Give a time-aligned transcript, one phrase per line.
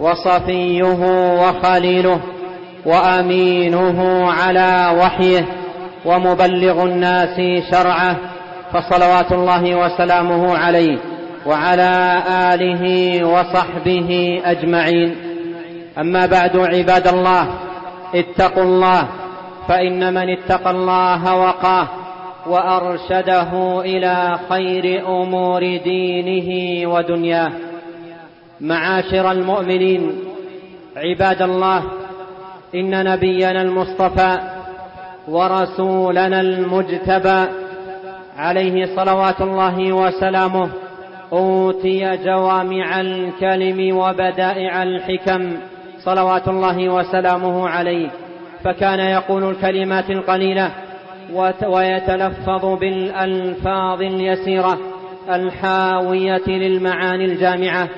[0.00, 0.98] وصفيه
[1.42, 2.20] وخليله
[2.86, 5.46] وأمينه على وحيه
[6.04, 8.16] ومبلغ الناس شرعه
[8.72, 10.98] فصلوات الله وسلامه عليه
[11.46, 15.16] وعلى آله وصحبه أجمعين.
[15.98, 17.48] أما بعد عباد الله
[18.14, 19.08] اتقوا الله
[19.68, 21.88] فإن من اتقى الله وقاه
[22.46, 27.52] وأرشده إلى خير أمور دينه ودنياه.
[28.60, 30.12] معاشر المؤمنين
[30.96, 31.82] عباد الله
[32.74, 34.38] إن نبينا المصطفى
[35.28, 37.44] ورسولنا المجتبى
[38.36, 40.68] عليه صلوات الله وسلامه
[41.32, 45.52] أوتي جوامع الكلم وبدائع الحكم
[46.04, 48.08] صلوات الله وسلامه عليه.
[48.64, 50.70] فكان يقول الكلمات القليلة
[51.66, 54.78] ويتلفظ بالألفاظ اليسيرة
[55.30, 57.88] الحاوية للمعاني الجامعة.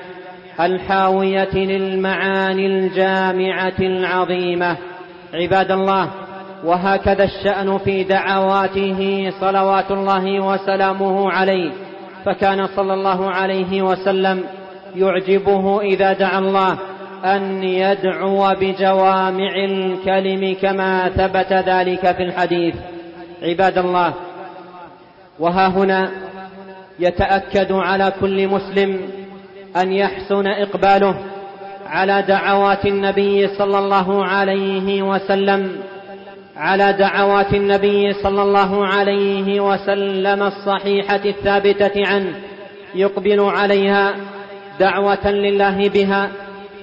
[0.61, 4.77] الحاوية للمعاني الجامعة العظيمة.
[5.33, 6.09] عباد الله
[6.63, 11.71] وهكذا الشأن في دعواته صلوات الله وسلامه عليه.
[12.25, 14.43] فكان صلى الله عليه وسلم
[14.95, 16.77] يعجبه إذا دعا الله
[17.25, 22.75] أن يدعو بجوامع الكلم كما ثبت ذلك في الحديث.
[23.43, 24.13] عباد الله
[25.39, 26.11] وها هنا
[26.99, 29.20] يتأكد على كل مسلم
[29.77, 31.15] أن يحسن إقباله
[31.87, 35.75] على دعوات النبي صلى الله عليه وسلم
[36.57, 42.33] على دعوات النبي صلى الله عليه وسلم الصحيحة الثابتة عنه
[42.95, 44.15] يقبل عليها
[44.79, 46.29] دعوة لله بها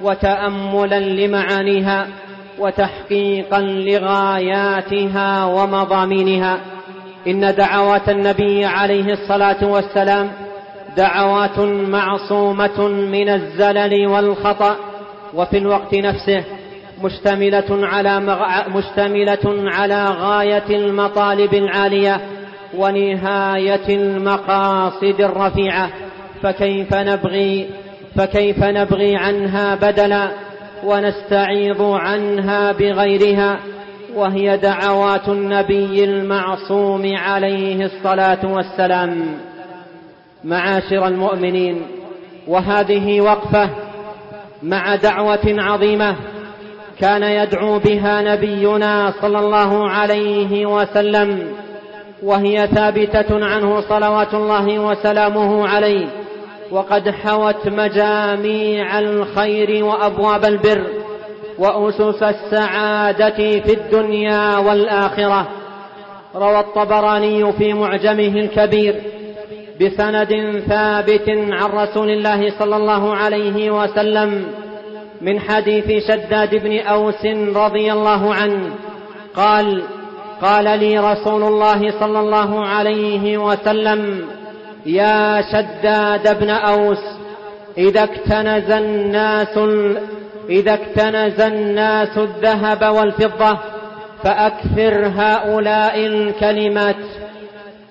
[0.03, 2.07] وتأملا لمعانيها
[2.59, 6.59] وتحقيقا لغاياتها ومضامينها.
[7.27, 10.31] إن دعوات النبي عليه الصلاة والسلام
[10.97, 14.77] دعوات معصومة من الزلل والخطأ
[15.35, 16.45] وفي الوقت نفسه
[17.03, 18.69] مشتملة على مغ...
[18.77, 22.21] مشتملة على غاية المطالب العالية
[22.75, 25.91] ونهاية المقاصد الرفيعة.
[26.43, 27.69] فكيف نبغي
[28.17, 30.31] فكيف نبغي عنها بدلا
[30.85, 33.59] ونستعيض عنها بغيرها؟
[34.15, 39.48] وهي دعوات النبي المعصوم عليه الصلاة والسلام.
[40.45, 41.83] معاشر المؤمنين
[42.47, 43.71] وهذه وقفة
[44.63, 46.17] مع دعوة عظيمة
[47.01, 51.53] كان يدعو بها نبينا صلى الله عليه وسلم
[52.23, 56.07] وهي ثابتة عنه صلوات الله وسلامه عليه
[56.71, 60.87] وقد حوت مجاميع الخير وأبواب البر
[61.59, 65.49] وأسس السعادة في الدنيا والآخرة.
[66.35, 69.03] روى الطبراني في معجمه الكبير.
[69.81, 74.47] بسند ثابت عن رسول الله صلى الله عليه وسلم
[75.21, 78.71] من حديث شداد بن أوس رضي الله عنه.
[79.37, 79.83] قال
[80.43, 84.25] قال لي رسول الله صلى الله عليه وسلم
[84.87, 87.05] يا شداد بن أوس
[87.79, 89.59] إذا اكتنز الناس
[90.51, 93.59] إذا اكتنز الناس الذهب والفضة
[94.25, 96.97] فأكثر هؤلاء الكلمات.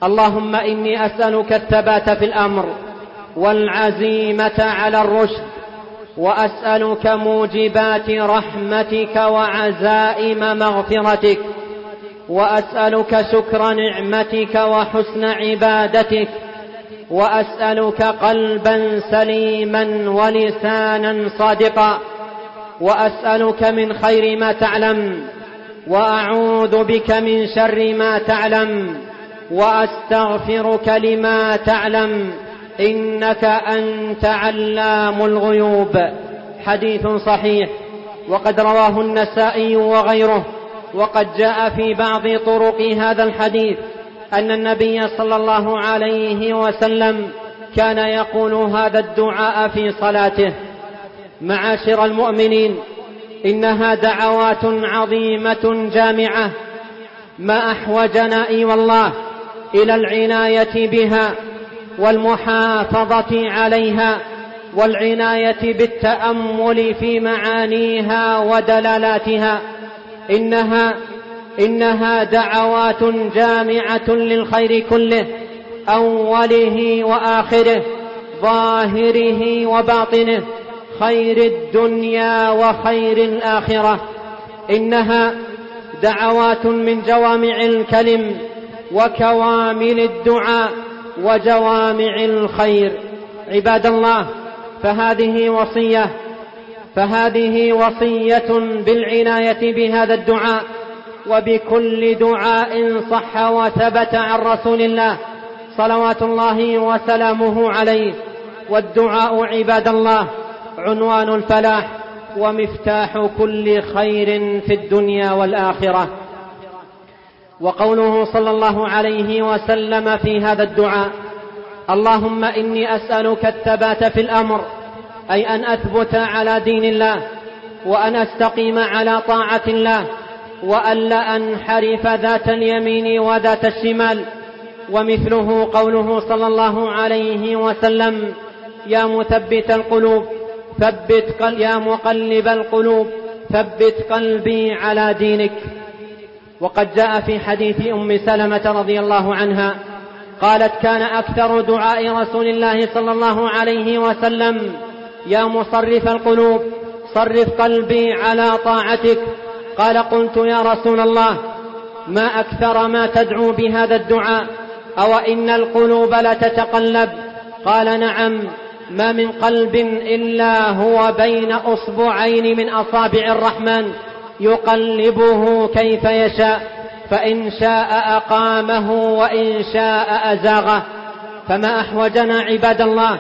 [0.04, 2.66] اللهم إني أسألك الثبات في الأمر
[3.36, 5.44] والعزيمة على الرشد
[6.18, 11.40] وأسألك موجبات رحمتك وعزائم مغفرتك
[12.30, 16.28] وأسألك شكر نعمتك وحسن عبادتك
[17.12, 22.00] وأسألك قلبا سليما ولسانا صادقا
[22.82, 25.28] وأسألك من خير ما تعلم
[25.88, 28.98] وأعوذ بك من شر ما تعلم.
[29.52, 32.32] وأستغفرك لما تعلم
[32.80, 35.98] إنك أنت علام الغيوب.
[36.66, 37.70] حديث صحيح.
[38.30, 40.46] وقد رواه النسائي وغيره.
[40.94, 43.78] وقد جاء في بعض طرق هذا الحديث
[44.34, 47.30] أن النبي صلى الله عليه وسلم
[47.76, 50.54] كان يقول هذا الدعاء في صلاته.
[51.42, 52.76] معاشر المؤمنين
[53.46, 56.52] إنها دعوات عظيمة جامعة.
[57.40, 59.14] ما أحوجنا إي والله.
[59.76, 61.36] إلى العناية بها
[62.00, 64.20] والمحافظة عليها
[64.76, 69.62] والعناية بالتأمل في معانيها ودلالاتها.
[70.32, 70.94] إنها
[71.60, 73.04] إنها دعوات
[73.36, 75.26] جامعة للخير كله
[75.90, 77.84] أوله وآخره
[78.42, 80.44] ظاهره وباطنه
[81.00, 84.00] خير الدنيا وخير الآخرة.
[84.70, 85.36] إنها
[86.04, 88.38] دعوات من جوامع الكلم
[88.94, 90.72] وكوامل الدعاء
[91.24, 92.92] وجوامع الخير.
[93.48, 94.28] عباد الله
[94.84, 96.12] فهذه وصية
[96.96, 100.64] فهذه وصية بالعناية بهذا الدعاء.
[101.30, 105.18] وبكل دعاء صح وثبت عن رسول الله
[105.78, 108.14] صلوات الله وسلامه عليه.
[108.70, 110.28] والدعاء عباد الله
[110.78, 111.88] عنوان الفلاح
[112.38, 116.27] ومفتاح كل خير في الدنيا والآخرة.
[117.62, 121.10] وقوله صلى الله عليه وسلم في هذا الدعاء
[121.90, 124.66] اللهم إني أسألك الثبات في الأمر
[125.32, 127.28] أي أن أثبت على دين الله
[127.86, 130.06] وأن أستقيم على طاعة الله
[130.64, 134.26] وألا أنحرف ذات اليمين وذات الشمال.
[134.92, 138.34] ومثله قوله صلى الله عليه وسلم
[138.88, 140.26] يا مثبت القلوب
[140.80, 143.08] ثبت قل يا مقلب القلوب
[143.50, 145.52] ثبت قلبي على دينك.
[146.62, 149.76] وقد جاء في حديث أم سلمة رضي الله عنها
[150.42, 154.76] قالت كان أكثر دعاء رسول الله صلى الله عليه وسلم
[155.28, 156.62] يا مصرف القلوب
[157.14, 159.20] صرف قلبي على طاعتك.
[159.78, 161.38] قال قلت يا رسول الله
[162.08, 164.48] ما أكثر ما تدعو بهذا الدعاء؟
[165.00, 167.10] أو إن القلوب لتتقلب
[167.66, 168.40] قال نعم
[168.92, 169.76] ما من قلب
[170.16, 173.92] إلا هو بين أصبعين من أصابع الرحمن.
[174.40, 176.62] يقلبه كيف يشاء
[177.10, 177.88] فإن شاء
[178.18, 180.84] أقامه وإن شاء أزاغه.
[181.48, 183.20] فما أحوجنا عباد الله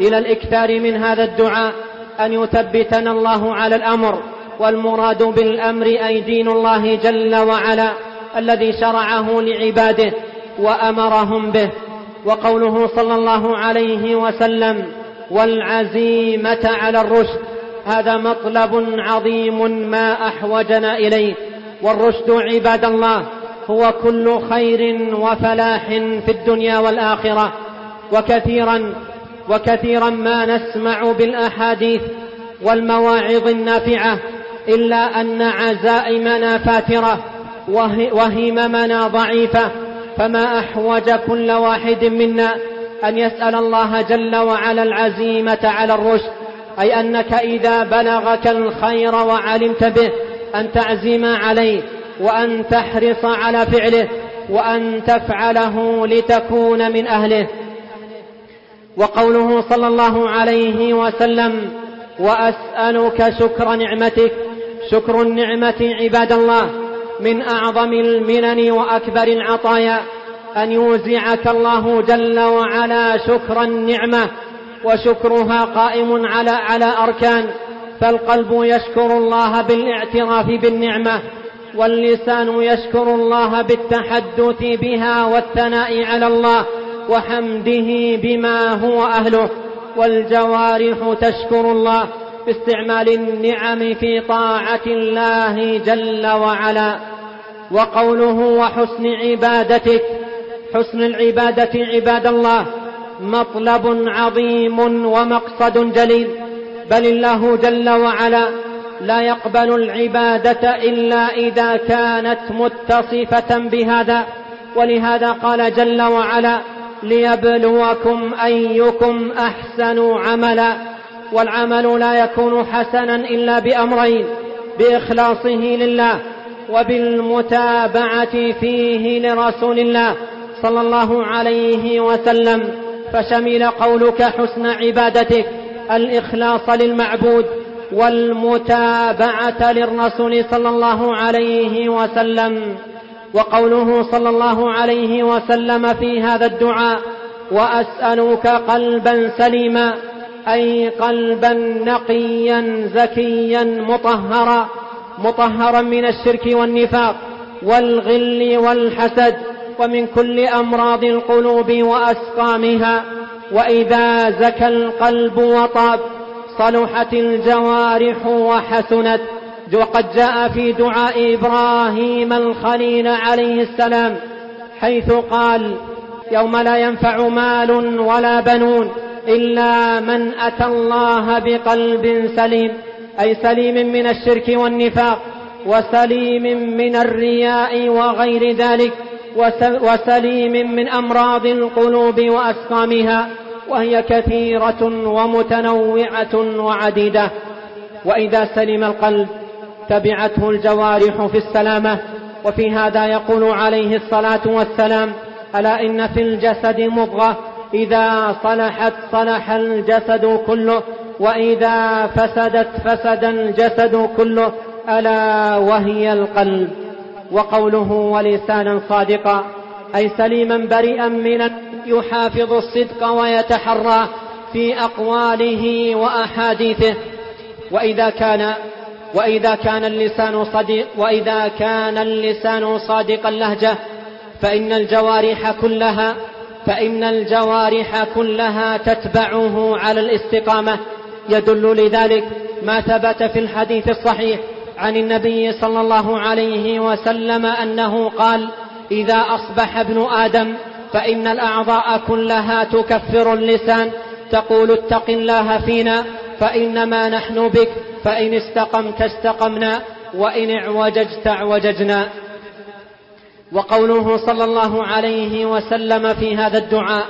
[0.00, 1.72] إلى الإكثار من هذا الدعاء
[2.20, 4.22] أن يثبتنا الله على الأمر
[4.58, 7.92] والمراد بالأمر أي دين الله جل وعلا
[8.36, 10.12] الذي شرعه لعباده
[10.58, 11.70] وأمرهم به.
[12.24, 14.84] وقوله صلى الله عليه وسلم
[15.30, 17.38] والعزيمة على الرشد
[17.86, 21.34] هذا مطلب عظيم ما أحوجنا إليه
[21.82, 23.26] والرشد عباد الله
[23.70, 25.88] هو كل خير وفلاح
[26.26, 27.52] في الدنيا والآخرة.
[28.12, 28.94] وكثيرا
[29.48, 32.02] وكثيرا ما نسمع بالأحاديث
[32.62, 34.18] والمواعظ النافعة
[34.68, 37.18] إلا أن عزائمنا فاترة
[38.12, 39.70] وهممنا ضعيفة.
[40.16, 42.54] فما أحوج كل واحد منا
[43.04, 46.43] أن يسأل الله جل وعلا العزيمة على الرشد
[46.80, 50.10] أي أنك إذا بلغك الخير وعلمت به
[50.54, 51.82] أن تعزم عليه
[52.20, 54.08] وأن تحرص على فعله
[54.50, 57.48] وأن تفعله لتكون من أهله.
[58.96, 61.72] وقوله صلى الله عليه وسلم
[62.18, 64.32] وأسألك شكر نعمتك
[64.90, 66.70] شكر النعمة عباد الله
[67.20, 70.00] من أعظم المنن وأكبر العطايا
[70.56, 74.30] أن يوزعك الله جل وعلا شكر النعمة
[74.84, 77.46] وشكرها قائم على على أركان
[78.00, 81.22] فالقلب يشكر الله بالاعتراف بالنعمة
[81.76, 86.64] واللسان يشكر الله بالتحدث بها والثناء على الله
[87.08, 89.50] وحمده بما هو أهله
[89.96, 92.08] والجوارح تشكر الله
[92.46, 96.96] باستعمال النعم في طاعة الله جل وعلا
[97.70, 100.02] وقوله وحسن عبادتك
[100.74, 102.66] حسن العبادة عباد الله
[103.20, 106.28] مطلب عظيم ومقصد جليل
[106.90, 108.48] بل الله جل وعلا
[109.00, 114.26] لا يقبل العبادة إلا إذا كانت متصفة بهذا.
[114.76, 116.60] ولهذا قال جل وعلا
[117.02, 120.76] ليبلوكم أيكم أحسن عملا.
[121.32, 124.26] والعمل لا يكون حسنا إلا بأمرين
[124.78, 126.20] بإخلاصه لله
[126.70, 130.16] وبالمتابعة فيه لرسول الله
[130.62, 132.83] صلى الله عليه وسلم.
[133.12, 135.46] فشمل قولك حسن عبادتك
[135.90, 137.46] الإخلاص للمعبود
[137.92, 142.76] والمتابعة للرسول صلى الله عليه وسلم.
[143.34, 147.00] وقوله صلى الله عليه وسلم في هذا الدعاء
[147.52, 149.94] وأسألك قلبا سليما
[150.48, 151.52] أي قلبا
[151.84, 154.68] نقيا زكيا مطهرا
[155.18, 157.16] مطهرا من الشرك والنفاق
[157.62, 159.36] والغل والحسد.
[159.78, 163.04] ومن كل أمراض القلوب وأسقامها
[163.52, 166.00] وإذا زكى القلب وطاب
[166.58, 169.20] صلحت الجوارح وحسنت.
[169.74, 174.16] وقد جاء في دعاء إبراهيم الخليل عليه السلام
[174.80, 175.76] حيث قال
[176.32, 178.90] يوم لا ينفع مال ولا بنون
[179.28, 182.72] إلا من أتى الله بقلب سليم
[183.20, 185.18] أي سليم من الشرك والنفاق
[185.66, 188.92] وسليم من الرياء وغير ذلك.
[189.60, 193.28] وسليم من أمراض القلوب وأسقامها
[193.68, 197.30] وهي كثيرة ومتنوعة وعديدة.
[198.04, 199.28] وإذا سلم القلب
[199.88, 201.98] تبعته الجوارح في السلامة.
[202.44, 205.12] وفي هذا يقول عليه الصلاة والسلام
[205.56, 207.36] ألا إن في الجسد مضغة؟
[207.74, 210.82] إذا صلحت صلح الجسد كله.
[211.20, 214.52] وإذا فسدت فسد الجسد كله.
[214.88, 216.83] ألا وهي القلب.
[217.32, 219.44] وقوله ولسانا صادقا
[219.96, 221.50] أي سليما بريئا من
[221.86, 224.08] يحافظ الصدق ويتحرى
[224.52, 226.94] في أقواله وأحاديثه.
[227.70, 228.54] وإذا كان
[229.14, 233.76] وإذا كان اللسان صديق وإذا كان اللسان صادق اللهجة
[234.42, 236.16] فإن الجوارح كلها
[236.66, 240.78] فإن الجوارح كلها تتبعه على الاستقامة.
[241.28, 242.24] يدل لذلك
[242.62, 244.40] ما ثبت في الحديث الصحيح
[244.78, 248.48] عن النبي صلى الله عليه وسلم أنه قال
[248.90, 250.54] إذا أصبح ابن آدم
[250.92, 253.90] فإن الأعضاء كلها تكفر اللسان
[254.30, 256.04] تقول اتق الله فينا
[256.40, 257.68] فإنما نحن بك
[258.04, 259.82] فإن استقمت استقمنا
[260.14, 262.08] وإن اعوججت اعوججنا.
[263.52, 267.06] وقوله صلى الله عليه وسلم في هذا الدعاء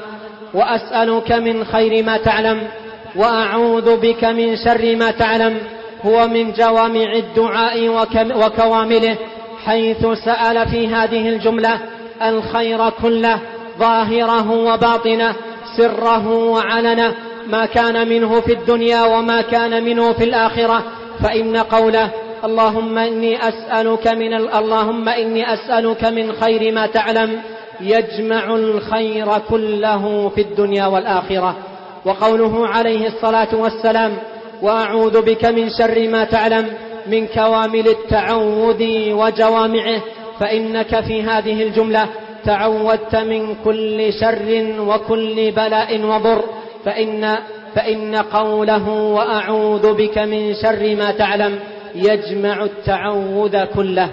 [0.54, 2.68] وأسألك من خير ما تعلم
[3.16, 5.58] وأعوذ بك من شر ما تعلم
[6.06, 7.88] هو من جوامع الدعاء
[8.36, 9.16] وكوامله
[9.64, 11.78] حيث سأل في هذه الجملة
[12.22, 13.38] الخير كله
[13.78, 15.34] ظاهره وباطنه
[15.76, 17.14] سره وعلنه
[17.46, 20.82] ما كان منه في الدنيا وما كان منه في الآخرة.
[21.22, 22.10] فإن قوله
[22.44, 27.40] اللهم إني أسألك من اللهم إني أسألك من خير ما تعلم
[27.80, 31.56] يجمع الخير كله في الدنيا والآخرة.
[32.04, 34.12] وقوله عليه الصلاة والسلام
[34.64, 36.72] وأعوذ بك من شر ما تعلم
[37.06, 40.00] من كوامل التعوذ وجوامعه
[40.40, 42.08] فإنك في هذه الجملة
[42.44, 46.44] تعودت من كل شر وكل بلاء وضر
[46.84, 47.36] فإن,
[47.74, 51.58] فإن قوله وأعوذ بك من شر ما تعلم
[51.94, 54.08] يجمع التعوذ كله.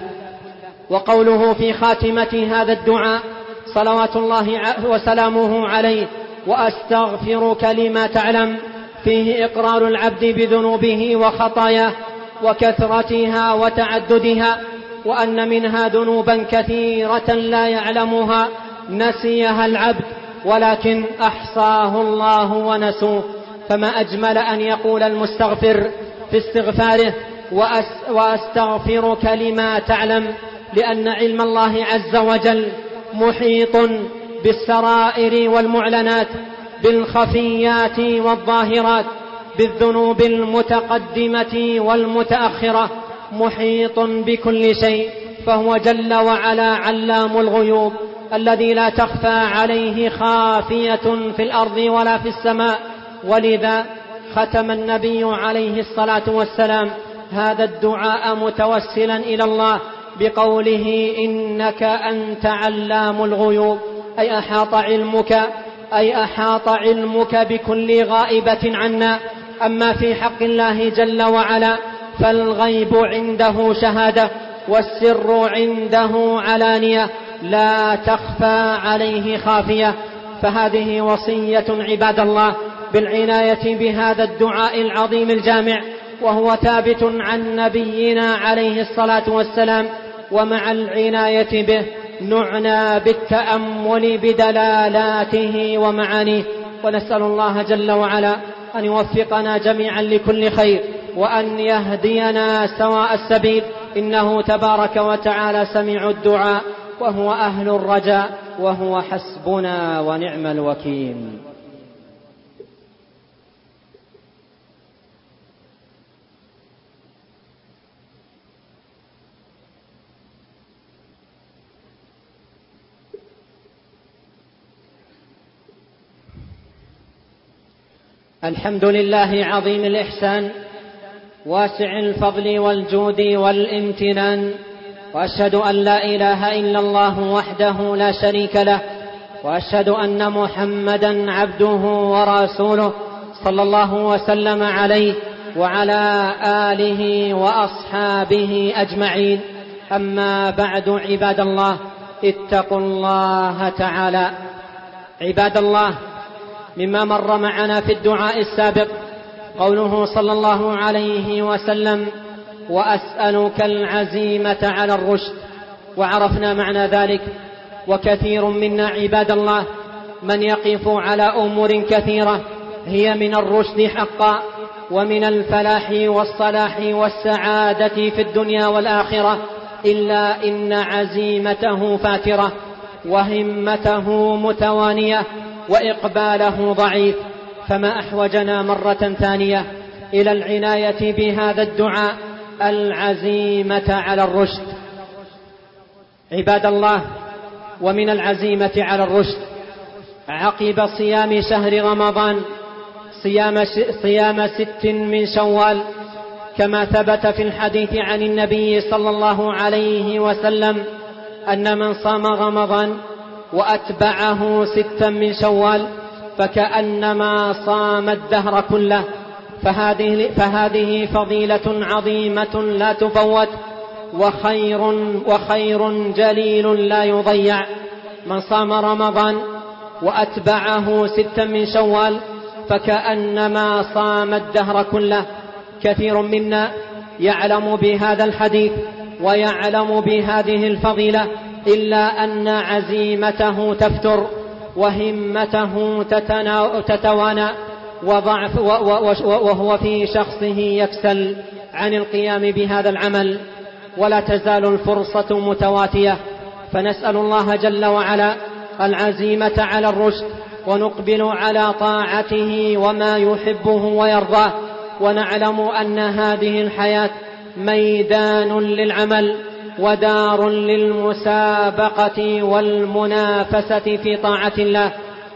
[0.90, 3.22] وقوله في خاتمة هذا الدعاء
[3.74, 4.48] صلوات الله
[4.86, 6.08] وسلامه عليه
[6.48, 8.58] وأستغفرك لما تعلم
[9.04, 11.92] فيه إقرار العبد بذنوبه وخطاياه
[12.44, 14.60] وكثرتها وتعددها
[15.06, 18.48] وأن منها ذنوبا كثيرة لا يعلمها
[18.90, 20.06] نسيها العبد
[20.46, 23.24] ولكن أحصاه الله ونسوه.
[23.70, 25.92] فما أجمل أن يقول المستغفر
[26.32, 27.14] في استغفاره
[28.12, 30.34] وأستغفرك لما تعلم
[30.74, 32.68] لأن علم الله عز وجل
[33.14, 33.78] محيط
[34.44, 36.28] بالسرائر والمعلنات.
[36.84, 39.06] بالخفيات والظاهرات
[39.58, 42.90] بالذنوب المتقدمة والمتأخرة
[43.32, 45.10] محيط بكل شيء
[45.46, 47.94] فهو جل وعلا علام الغيوب
[48.34, 52.80] الذي لا تخفى عليه خافية في الأرض ولا في السماء.
[53.28, 53.86] ولذا
[54.36, 56.90] ختم النبي عليه الصلاة والسلام
[57.32, 59.80] هذا الدعاء متوسلا إلى الله
[60.20, 63.78] بقوله إنك أنت علام الغيوب
[64.20, 65.42] أي أحاط علمك
[65.94, 69.20] أي أحاط علمك بكل غائبة عنا.
[69.66, 71.78] أما في حق الله جل وعلا
[72.20, 74.30] فالغيب عنده شهادة
[74.68, 77.10] والسر عنده علانية.
[77.44, 79.96] لا تخفى عليه خافية.
[80.42, 82.56] فهذه وصية عباد الله
[82.94, 85.82] بالعناية بهذا الدعاء العظيم الجامع
[86.22, 89.90] وهو ثابت عن نبينا عليه الصلاة والسلام
[90.32, 91.86] ومع العناية به
[92.30, 96.44] نعنى بالتأمل بدلالاته ومعانيه.
[96.84, 98.36] ونسأل الله جل وعلا
[98.76, 100.84] أن يوفقنا جميعا لكل خير
[101.18, 103.64] وأن يهدينا سواء السبيل.
[103.98, 106.62] إنه تبارك وتعالى سميع الدعاء
[107.00, 111.51] وهو أهل الرجاء وهو حسبنا ونعم الوكيل.
[128.52, 130.50] الحمد لله عظيم الإحسان
[131.46, 134.52] واسع الفضل والجود والامتنان
[135.14, 138.82] وأشهد أن لا إله إلا الله وحده لا شريك له
[139.44, 142.94] وأشهد أن محمدا عبده ورسوله
[143.44, 145.14] صلى الله وسلم عليه
[145.58, 149.40] وعلى آله وأصحابه أجمعين.
[149.92, 151.78] أما بعد عباد الله
[152.24, 154.32] اتقوا الله تعالى.
[155.22, 156.11] عباد الله
[156.78, 158.88] مما مر معنا في الدعاء السابق.
[159.60, 162.08] قوله صلى الله عليه وسلم
[162.70, 165.34] وأسألك العزيمة على الرشد.
[165.98, 167.22] وعرفنا معنى ذلك.
[167.88, 169.66] وكثير منا عباد الله
[170.24, 172.42] من يقف على أمور كثيرة
[172.86, 174.42] هي من الرشد حقا
[174.92, 179.38] ومن الفلاح والصلاح والسعادة في الدنيا والآخرة
[179.86, 182.52] إلا إن عزيمته فاترة
[183.06, 185.26] وهمته متوانية.
[185.70, 187.16] وإقباله ضعيف
[187.68, 189.66] فما أحوجنا مرة ثانية
[190.14, 192.18] إلى العناية بهذا الدعاء
[192.62, 194.68] العزيمة على الرشد.
[196.32, 197.02] عباد الله
[197.82, 199.38] ومن العزيمة على الرشد
[200.30, 202.42] عقب صيام شهر رمضان
[203.24, 203.66] صيام
[204.02, 205.82] صيام ست من شوال
[206.58, 210.84] كما ثبت في الحديث عن النبي صلى الله عليه وسلم
[211.48, 212.98] أن من صام رمضان
[213.54, 215.88] وأتبعه ستا من شوال
[216.38, 219.04] فكأنما صام الدهر كله.
[219.64, 223.50] فهذه, فهذه فضيلة عظيمة لا تفوت
[224.14, 224.82] وخير
[225.28, 227.62] وخير جليل لا يضيع.
[228.28, 229.38] من صام رمضان
[230.02, 232.18] وأتبعه ستا من شوال
[232.70, 235.26] فكأنما صام الدهر كله.
[235.84, 236.72] كثير منا
[237.20, 238.72] يعلم بهذا الحديث
[239.22, 241.28] ويعلم بهذه الفضيلة.
[241.68, 244.28] إلا أن عزيمته تفتر
[244.76, 246.04] وهمته
[246.88, 247.48] تتوانى
[248.04, 248.60] وضعف
[249.24, 251.36] وهو في شخصه يكسل
[251.74, 253.40] عن القيام بهذا العمل
[253.98, 256.18] ولا تزال الفرصة متواتية.
[256.74, 258.36] فنسأل الله جل وعلا
[258.82, 260.26] العزيمة على الرشد
[260.68, 264.54] ونقبل على طاعته وما يحبه ويرضاه.
[265.02, 267.10] ونعلم أن هذه الحياة
[267.58, 269.36] ميدان للعمل.
[269.80, 274.92] ودار للمسابقة والمنافسة في طاعة الله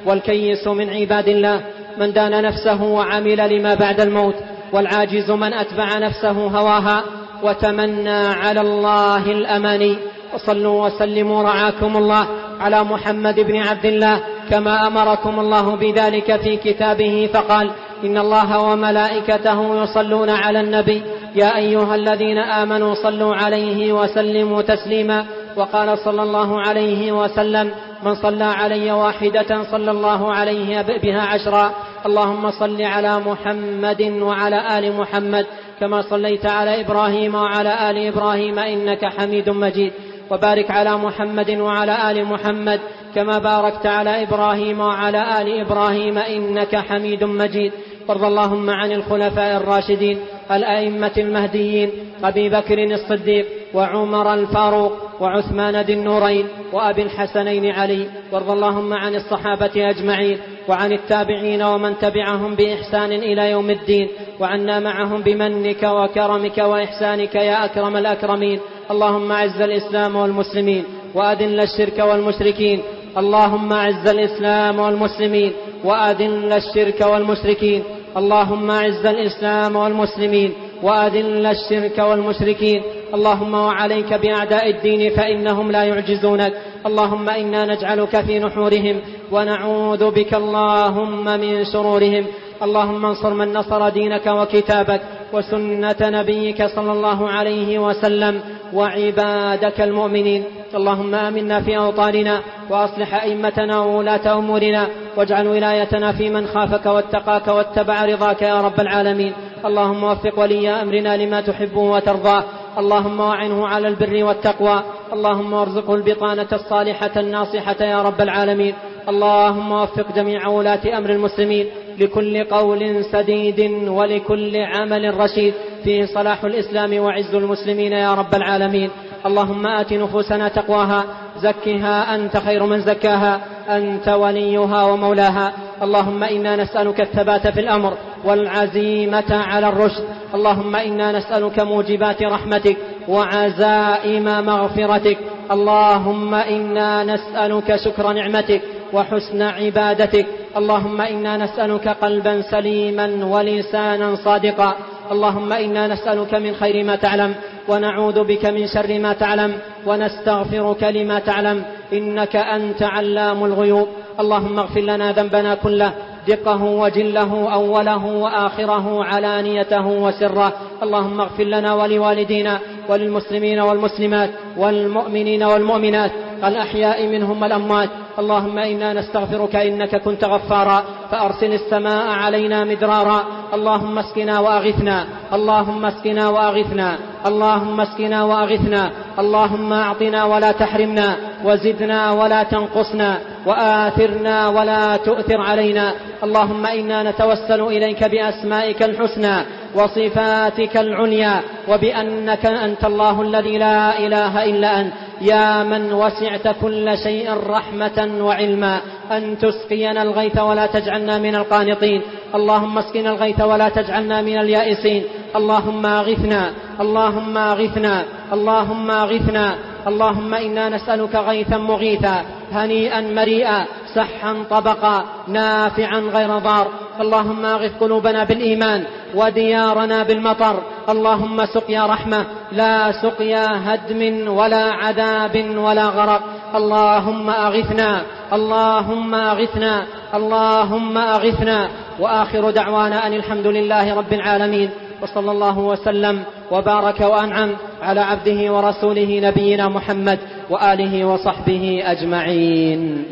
[0.06, 1.62] والكيس من عباد الله.
[1.98, 4.36] من دان نفسه وعمل لما بعد الموت
[4.74, 7.04] والعاجز من أتبع نفسه هواها.
[7.44, 9.98] وتمنى على الله الاماني
[10.34, 12.28] وصلوا وسلموا رعاكم الله
[12.60, 17.30] على محمد بن عبد الله كما أمركم الله بذلك في كتابه.
[17.34, 17.71] فقال
[18.04, 21.02] إن الله وملائكته يصلون على النبي.
[21.36, 25.26] يا أيها الذين آمنوا صلوا عليه وسلموا تسليما.
[25.56, 27.71] وقال صلى الله عليه وسلم
[28.04, 31.71] من صلى علي واحدة صلى الله عليه بها عشرا.
[32.06, 35.45] اللهم صل على محمد وعلى آل محمد
[35.80, 39.93] كما صليت على إبراهيم وعلى آل إبراهيم إنك حميد مجيد.
[40.32, 42.80] وبارك على محمد وعلى آل محمد
[43.15, 47.71] كما باركت على إبراهيم وعلى آل إبراهيم إنك حميد مجيد.
[48.08, 50.20] وارض اللهم عن الخلفاء الراشدين
[50.52, 51.89] الأئمة المهديين
[52.24, 58.08] أبي بكر الصديق وعمر الفاروق وعثمان ذي النورين وأبي الحسنين علي.
[58.32, 60.38] وارض اللهم عن الصحابة أجمعين
[60.68, 64.08] وعن التابعين ومن تبعهم بإحسان إلى يوم الدين
[64.39, 68.60] وعنا معهم بمنك وكرمك وإحسانك يا أكرم الأكرمين.
[68.91, 72.82] اللهم أعز الإسلام والمسلمين وأذل الشرك والمشركين
[73.17, 75.51] اللهم اعز الاسلام والمسلمين
[75.84, 77.84] وأذل الشرك والمشركين.
[78.17, 82.82] اللهم اعز الاسلام والمسلمين وأذل الشرك والمشركين.
[83.13, 86.54] اللهم وعليك بأعداء الدين فإنهم لا يعجزونك.
[86.86, 89.01] اللهم إنا نجعلك في نحورهم
[89.32, 92.25] ونعوذ بك اللهم من شرورهم.
[92.63, 95.02] اللهم انصر من نصر دينك وكتابك
[95.34, 98.41] وسنة نبيك صلى الله عليه وسلم
[98.74, 100.44] وعبادك المؤمنين.
[100.76, 104.88] اللهم آمنا في أوطاننا وأصلح أئمتنا وولاة أمورنا
[105.18, 109.34] واجعل ولايتنا في من خافك واتقاك واتبع رضاك يا رب العالمين.
[109.65, 112.44] اللهم وفق ولي أمرنا لما تحبه وترضاه.
[112.78, 114.84] اللهم واعنه على البر والتقوى.
[115.13, 118.74] اللهم وارزقه البطانة الصالحة الناصحة يا رب العالمين.
[119.10, 121.65] اللهم وفق جميع ولاة أمر المسلمين.
[121.99, 125.53] لكل قول سديد ولكل عمل رشيد.
[125.84, 128.89] فيه صلاح الإسلام وعز المسلمين يا رب العالمين.
[129.25, 131.03] اللهم آت نفوسنا تقواها
[131.41, 135.53] زكها أنت خير من زكاها أنت وليها ومولاها.
[135.84, 137.93] اللهم إنا نسألك الثبات في الأمر
[138.25, 140.03] والعزيمة على الرشد.
[140.34, 142.77] اللهم إنا نسألك موجبات رحمتك
[143.08, 145.17] وعزائم مغفرتك.
[145.51, 148.62] اللهم إنا نسألك شكر نعمتك.
[148.95, 150.25] وحسن عبادتك.
[150.58, 154.75] اللهم إنا نسألك قلبا سليما ولسانا صادقا.
[155.12, 157.31] اللهم إنا نسألك من خير ما تعلم
[157.69, 159.51] ونعوذ بك من شر ما تعلم
[159.88, 161.63] ونستغفرك لما تعلم.
[161.93, 163.88] إنك أنت علام الغيوب.
[164.19, 165.93] اللهم اغفر لنا ذنبنا كله
[166.27, 170.53] دقه وجله أوله وآخره علانيته وسره.
[170.84, 176.12] اللهم اغفر لنا ولوالدينا وللمسلمين والمسلمات والمؤمنين والمؤمنات.
[176.47, 177.89] الأحياء منهم والأموات.
[178.19, 180.84] اللهم إنا نستغفرك إنك كنت غفارا.
[181.12, 183.23] فأرسل السماء علينا مدرارا.
[183.53, 185.05] اللهم اسقنا وأغثنا.
[185.34, 186.97] اللهم اسقنا وأغثنا.
[187.25, 188.91] اللهم اسقنا وأغثنا.
[189.19, 191.15] اللهم أعطنا ولا تحرمنا.
[191.45, 193.17] وزدنا ولا تنقصنا.
[193.45, 195.93] وآثرنا ولا تؤثر علينا.
[196.23, 199.38] اللهم إنا نتوسل إليك بأسمائك الحسنى.
[199.75, 201.41] وصفاتك العليا.
[201.67, 204.93] وبأنك أنت الله الذي لا إله إلا أنت.
[205.21, 212.01] يا من وسعت كل شيء رحمة وعلما أن تسقينا الغيث ولا تجعلنا من القانطين.
[212.36, 215.04] اللهم اسقنا الغيث ولا تجعلنا من اليائسين.
[215.36, 216.51] اللهم أغثنا
[216.82, 219.56] اللهم أغثنا اللهم أغثنا.
[219.88, 226.85] اللهم إنا نسألك غيثا مغيثا هنيئا مريئا سحا طبقا نافعا غير ضار.
[227.01, 228.84] اللهم أغث قلوبنا بالإيمان
[229.15, 230.63] وديارنا بالمطر.
[230.89, 236.21] اللهم سقيا رحمة لا سقيا هدم ولا عذاب ولا غرق.
[236.55, 238.01] اللهم أغثنا
[238.34, 241.69] اللهم أغثنا اللهم أغثنا.
[241.99, 244.69] وآخر دعوانا أن الحمد لله رب العالمين.
[245.01, 253.05] وصلى الله وسلم وبارك وأنعم على عبده ورسوله نبينا محمد وآله وصحبه أجمعين.